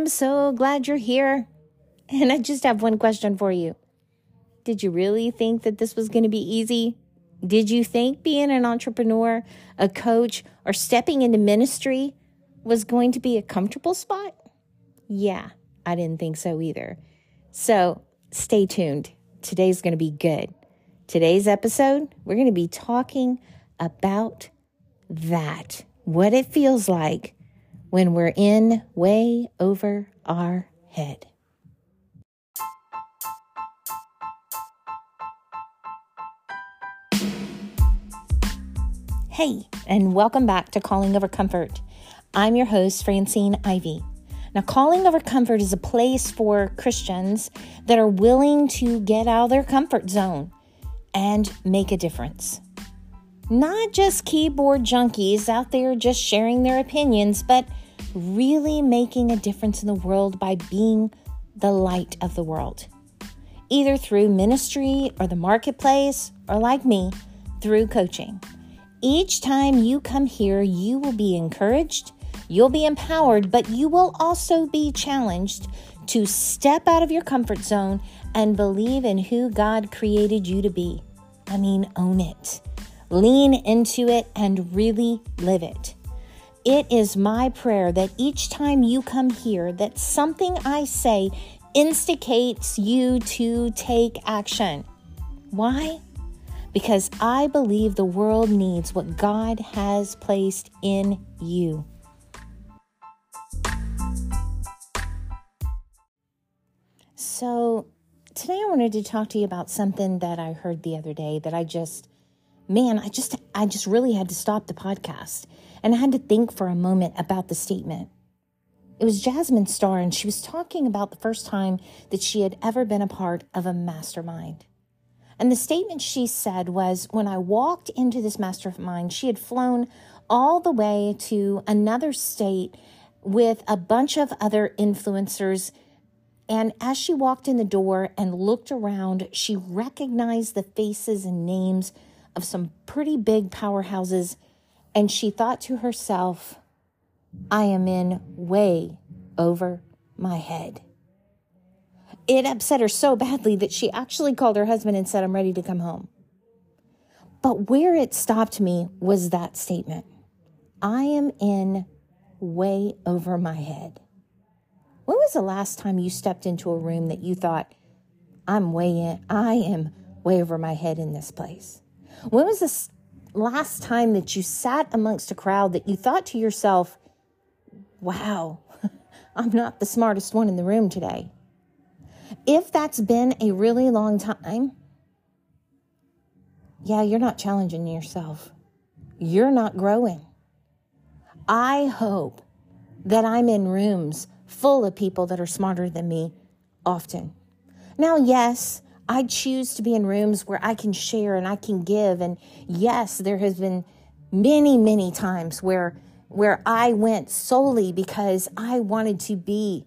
[0.00, 1.46] I'm so glad you're here.
[2.08, 3.76] And I just have one question for you.
[4.64, 6.96] Did you really think that this was going to be easy?
[7.46, 9.44] Did you think being an entrepreneur,
[9.76, 12.14] a coach, or stepping into ministry
[12.64, 14.34] was going to be a comfortable spot?
[15.06, 15.50] Yeah,
[15.84, 16.96] I didn't think so either.
[17.50, 19.12] So stay tuned.
[19.42, 20.48] Today's going to be good.
[21.08, 23.38] Today's episode, we're going to be talking
[23.78, 24.48] about
[25.10, 27.34] that what it feels like
[27.90, 31.26] when we're in way over our head.
[39.28, 41.80] Hey, and welcome back to Calling Over Comfort.
[42.34, 44.02] I'm your host, Francine Ivy.
[44.54, 47.50] Now, Calling Over Comfort is a place for Christians
[47.86, 50.52] that are willing to get out of their comfort zone
[51.14, 52.60] and make a difference.
[53.52, 57.66] Not just keyboard junkies out there just sharing their opinions, but
[58.14, 61.10] really making a difference in the world by being
[61.56, 62.86] the light of the world,
[63.68, 67.10] either through ministry or the marketplace, or like me,
[67.60, 68.40] through coaching.
[69.02, 72.12] Each time you come here, you will be encouraged,
[72.46, 75.66] you'll be empowered, but you will also be challenged
[76.06, 78.00] to step out of your comfort zone
[78.32, 81.02] and believe in who God created you to be.
[81.48, 82.60] I mean, own it.
[83.10, 85.94] Lean into it and really live it.
[86.64, 91.30] It is my prayer that each time you come here that something I say
[91.74, 94.84] instigates you to take action.
[95.50, 96.00] Why?
[96.72, 101.84] because I believe the world needs what God has placed in you.
[107.14, 107.86] So,
[108.34, 111.40] today I wanted to talk to you about something that I heard the other day
[111.42, 112.08] that I just
[112.70, 115.46] man, I just I just really had to stop the podcast
[115.82, 118.08] and I had to think for a moment about the statement.
[119.00, 122.56] It was Jasmine Star and she was talking about the first time that she had
[122.62, 124.66] ever been a part of a mastermind.
[125.38, 129.88] And the statement she said was when I walked into this mastermind, she had flown
[130.28, 132.76] all the way to another state
[133.22, 135.72] with a bunch of other influencers.
[136.48, 141.44] And as she walked in the door and looked around, she recognized the faces and
[141.44, 141.92] names
[142.40, 144.36] of some pretty big powerhouses.
[144.94, 146.58] And she thought to herself,
[147.50, 148.98] I am in way
[149.38, 149.82] over
[150.16, 150.82] my head
[152.30, 155.52] it upset her so badly that she actually called her husband and said, I'm ready
[155.52, 156.08] to come home.
[157.42, 160.06] But where it stopped me was that statement
[160.80, 161.86] I am in
[162.38, 164.00] way over my head.
[165.06, 167.74] When was the last time you stepped into a room that you thought,
[168.46, 169.90] I'm way in, I am
[170.22, 171.82] way over my head in this place?
[172.28, 176.38] When was the last time that you sat amongst a crowd that you thought to
[176.38, 176.98] yourself,
[178.00, 178.60] wow,
[179.36, 181.30] I'm not the smartest one in the room today?
[182.46, 184.72] If that's been a really long time,
[186.84, 188.50] yeah, you're not challenging yourself.
[189.18, 190.26] You're not growing.
[191.48, 192.42] I hope
[193.04, 196.32] that I'm in rooms full of people that are smarter than me
[196.84, 197.34] often.
[197.98, 201.82] Now, yes, I choose to be in rooms where I can share and I can
[201.82, 202.20] give.
[202.20, 202.38] And
[202.68, 203.84] yes, there has been
[204.30, 205.96] many, many times where
[206.28, 209.84] where I went solely because I wanted to be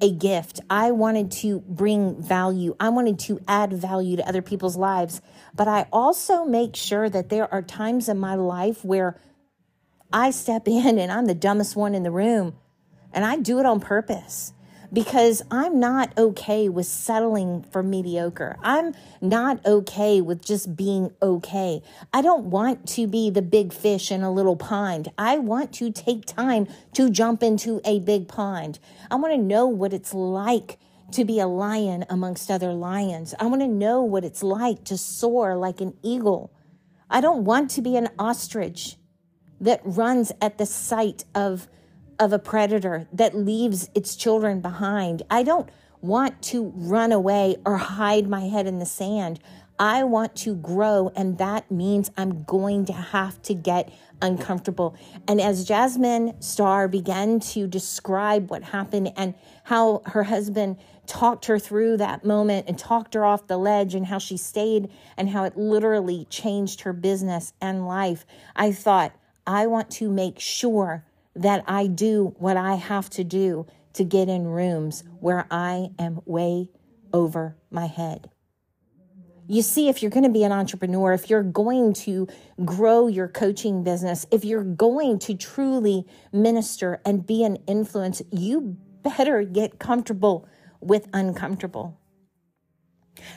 [0.00, 0.58] a gift.
[0.68, 2.74] I wanted to bring value.
[2.80, 5.22] I wanted to add value to other people's lives.
[5.54, 9.20] But I also make sure that there are times in my life where
[10.12, 12.56] I step in and I'm the dumbest one in the room.
[13.12, 14.52] And I do it on purpose
[14.94, 18.56] because I'm not okay with settling for mediocre.
[18.62, 21.82] I'm not okay with just being okay.
[22.12, 25.10] I don't want to be the big fish in a little pond.
[25.18, 28.78] I want to take time to jump into a big pond.
[29.10, 30.78] I want to know what it's like
[31.10, 33.34] to be a lion amongst other lions.
[33.40, 36.52] I want to know what it's like to soar like an eagle.
[37.10, 38.96] I don't want to be an ostrich
[39.60, 41.68] that runs at the sight of
[42.18, 45.22] of a predator that leaves its children behind.
[45.30, 45.68] I don't
[46.00, 49.40] want to run away or hide my head in the sand.
[49.78, 54.96] I want to grow, and that means I'm going to have to get uncomfortable.
[55.26, 59.34] And as Jasmine Star began to describe what happened and
[59.64, 60.76] how her husband
[61.06, 64.90] talked her through that moment and talked her off the ledge and how she stayed
[65.16, 68.24] and how it literally changed her business and life,
[68.54, 69.12] I thought,
[69.46, 74.28] I want to make sure that I do what I have to do to get
[74.28, 76.68] in rooms where I am way
[77.12, 78.30] over my head.
[79.46, 82.26] You see, if you're going to be an entrepreneur, if you're going to
[82.64, 88.76] grow your coaching business, if you're going to truly minister and be an influence, you
[89.02, 90.48] better get comfortable
[90.80, 92.00] with uncomfortable.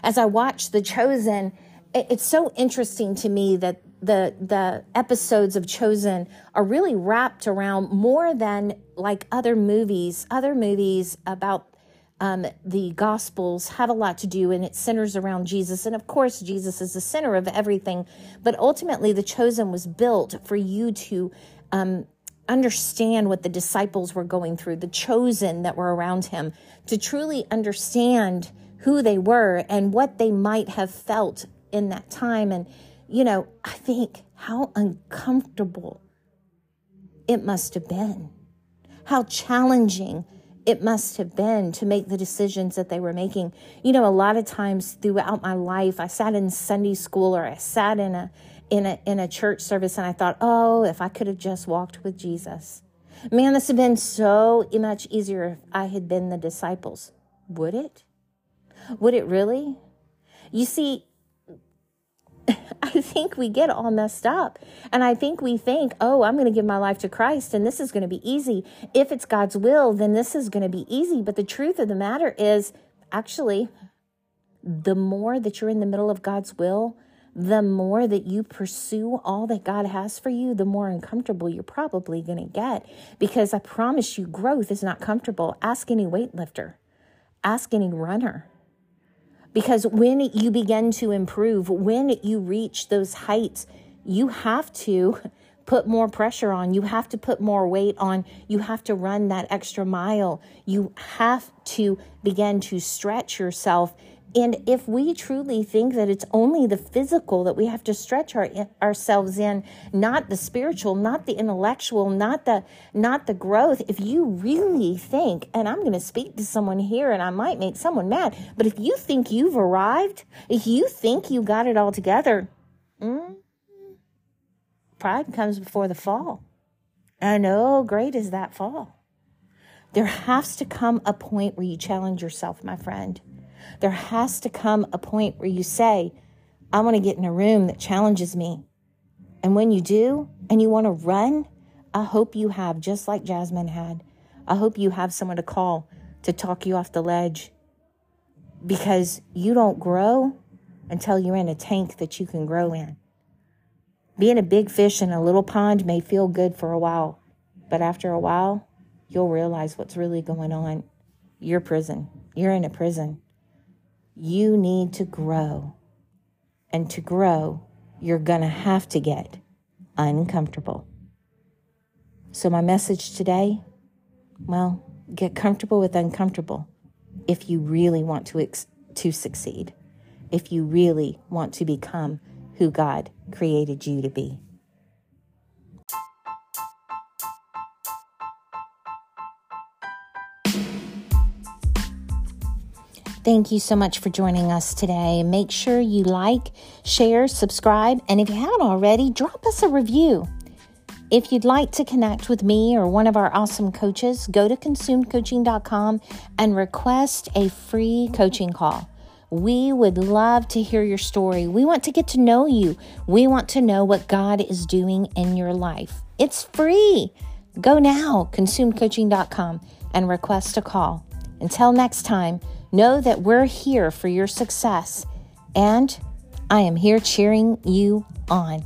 [0.01, 1.51] As I watch The Chosen,
[1.93, 7.89] it's so interesting to me that the the episodes of Chosen are really wrapped around
[7.91, 10.27] more than like other movies.
[10.29, 11.67] Other movies about
[12.19, 15.85] um, the Gospels have a lot to do, and it centers around Jesus.
[15.85, 18.05] And of course, Jesus is the center of everything.
[18.41, 21.31] But ultimately, The Chosen was built for you to
[21.71, 22.07] um,
[22.49, 26.53] understand what the disciples were going through, the chosen that were around him,
[26.87, 32.51] to truly understand who they were and what they might have felt in that time.
[32.51, 32.67] And,
[33.07, 36.01] you know, I think how uncomfortable
[37.27, 38.29] it must have been,
[39.05, 40.25] how challenging
[40.65, 43.53] it must have been to make the decisions that they were making.
[43.83, 47.45] You know, a lot of times throughout my life, I sat in Sunday school or
[47.45, 48.31] I sat in a
[48.69, 51.67] in a in a church service and I thought, "Oh, if I could have just
[51.67, 52.81] walked with Jesus."
[53.31, 57.13] Man, this would have been so much easier if I had been the disciples.
[57.47, 58.03] Would it?
[58.99, 59.77] Would it really?
[60.51, 61.05] You see,
[62.83, 64.59] I think we get all messed up.
[64.91, 67.65] And I think we think, oh, I'm going to give my life to Christ and
[67.65, 68.63] this is going to be easy.
[68.93, 71.21] If it's God's will, then this is going to be easy.
[71.21, 72.73] But the truth of the matter is,
[73.11, 73.69] actually,
[74.63, 76.97] the more that you're in the middle of God's will,
[77.35, 81.61] the more that you pursue all that God has for you, the more uncomfortable you're
[81.61, 82.83] probably going to get.
[83.19, 85.55] Because I promise you, growth is not comfortable.
[85.61, 86.73] Ask any weightlifter,
[87.43, 88.47] ask any runner
[89.57, 93.65] because when you begin to improve, when you reach those heights,
[94.05, 95.17] you have to
[95.65, 96.75] put more pressure on.
[96.75, 98.23] You have to put more weight on.
[98.47, 100.43] You have to run that extra mile.
[100.65, 103.95] You have to begin to stretch yourself
[104.35, 108.35] and if we truly think that it's only the physical that we have to stretch
[108.35, 108.49] our,
[108.81, 109.63] ourselves in,
[109.93, 112.63] not the spiritual, not the intellectual, not the
[112.93, 117.11] not the growth, if you really think, and I'm going to speak to someone here
[117.11, 121.31] and I might make someone mad, but if you think you've arrived, if you think
[121.31, 122.49] you got it all together,
[123.01, 123.35] mm,
[124.99, 126.43] pride comes before the fall.
[127.19, 128.97] And oh, great is that fall.
[129.93, 133.19] There has to come a point where you challenge yourself, my friend.
[133.79, 136.13] There has to come a point where you say,
[136.71, 138.65] I want to get in a room that challenges me.
[139.43, 141.45] And when you do, and you want to run,
[141.93, 144.03] I hope you have, just like Jasmine had,
[144.47, 145.89] I hope you have someone to call
[146.23, 147.51] to talk you off the ledge
[148.65, 150.37] because you don't grow
[150.89, 152.97] until you're in a tank that you can grow in.
[154.17, 157.19] Being a big fish in a little pond may feel good for a while,
[157.69, 158.67] but after a while,
[159.07, 160.83] you'll realize what's really going on.
[161.39, 162.09] You're prison.
[162.35, 163.21] You're in a prison.
[164.19, 165.75] You need to grow.
[166.71, 167.65] And to grow,
[168.01, 169.39] you're going to have to get
[169.97, 170.87] uncomfortable.
[172.31, 173.61] So, my message today
[174.45, 174.83] well,
[175.13, 176.67] get comfortable with uncomfortable
[177.27, 179.73] if you really want to, ex- to succeed,
[180.31, 182.19] if you really want to become
[182.55, 184.39] who God created you to be.
[193.27, 195.21] Thank you so much for joining us today.
[195.21, 196.51] Make sure you like,
[196.85, 200.25] share, subscribe, and if you haven't already, drop us a review.
[201.11, 204.55] If you'd like to connect with me or one of our awesome coaches, go to
[204.55, 205.99] consumedcoaching.com
[206.39, 208.89] and request a free coaching call.
[209.29, 211.47] We would love to hear your story.
[211.47, 212.77] We want to get to know you.
[213.07, 215.91] We want to know what God is doing in your life.
[216.17, 217.11] It's free.
[217.59, 219.59] Go now, consumedcoaching.com,
[219.93, 221.05] and request a call.
[221.41, 222.39] Until next time,
[222.71, 225.05] Know that we're here for your success,
[225.55, 225.97] and
[226.49, 228.65] I am here cheering you on.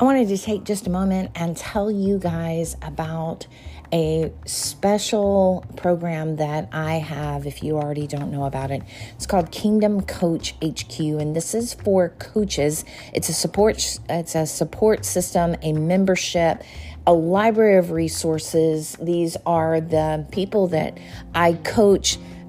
[0.00, 3.46] I wanted to take just a moment and tell you guys about
[3.92, 4.32] a
[4.82, 8.82] special program that I have if you already don't know about it.
[9.14, 12.84] It's called Kingdom Coach HQ and this is for coaches.
[13.14, 16.64] It's a support it's a support system, a membership,
[17.06, 18.96] a library of resources.
[19.00, 20.98] These are the people that
[21.32, 22.18] I coach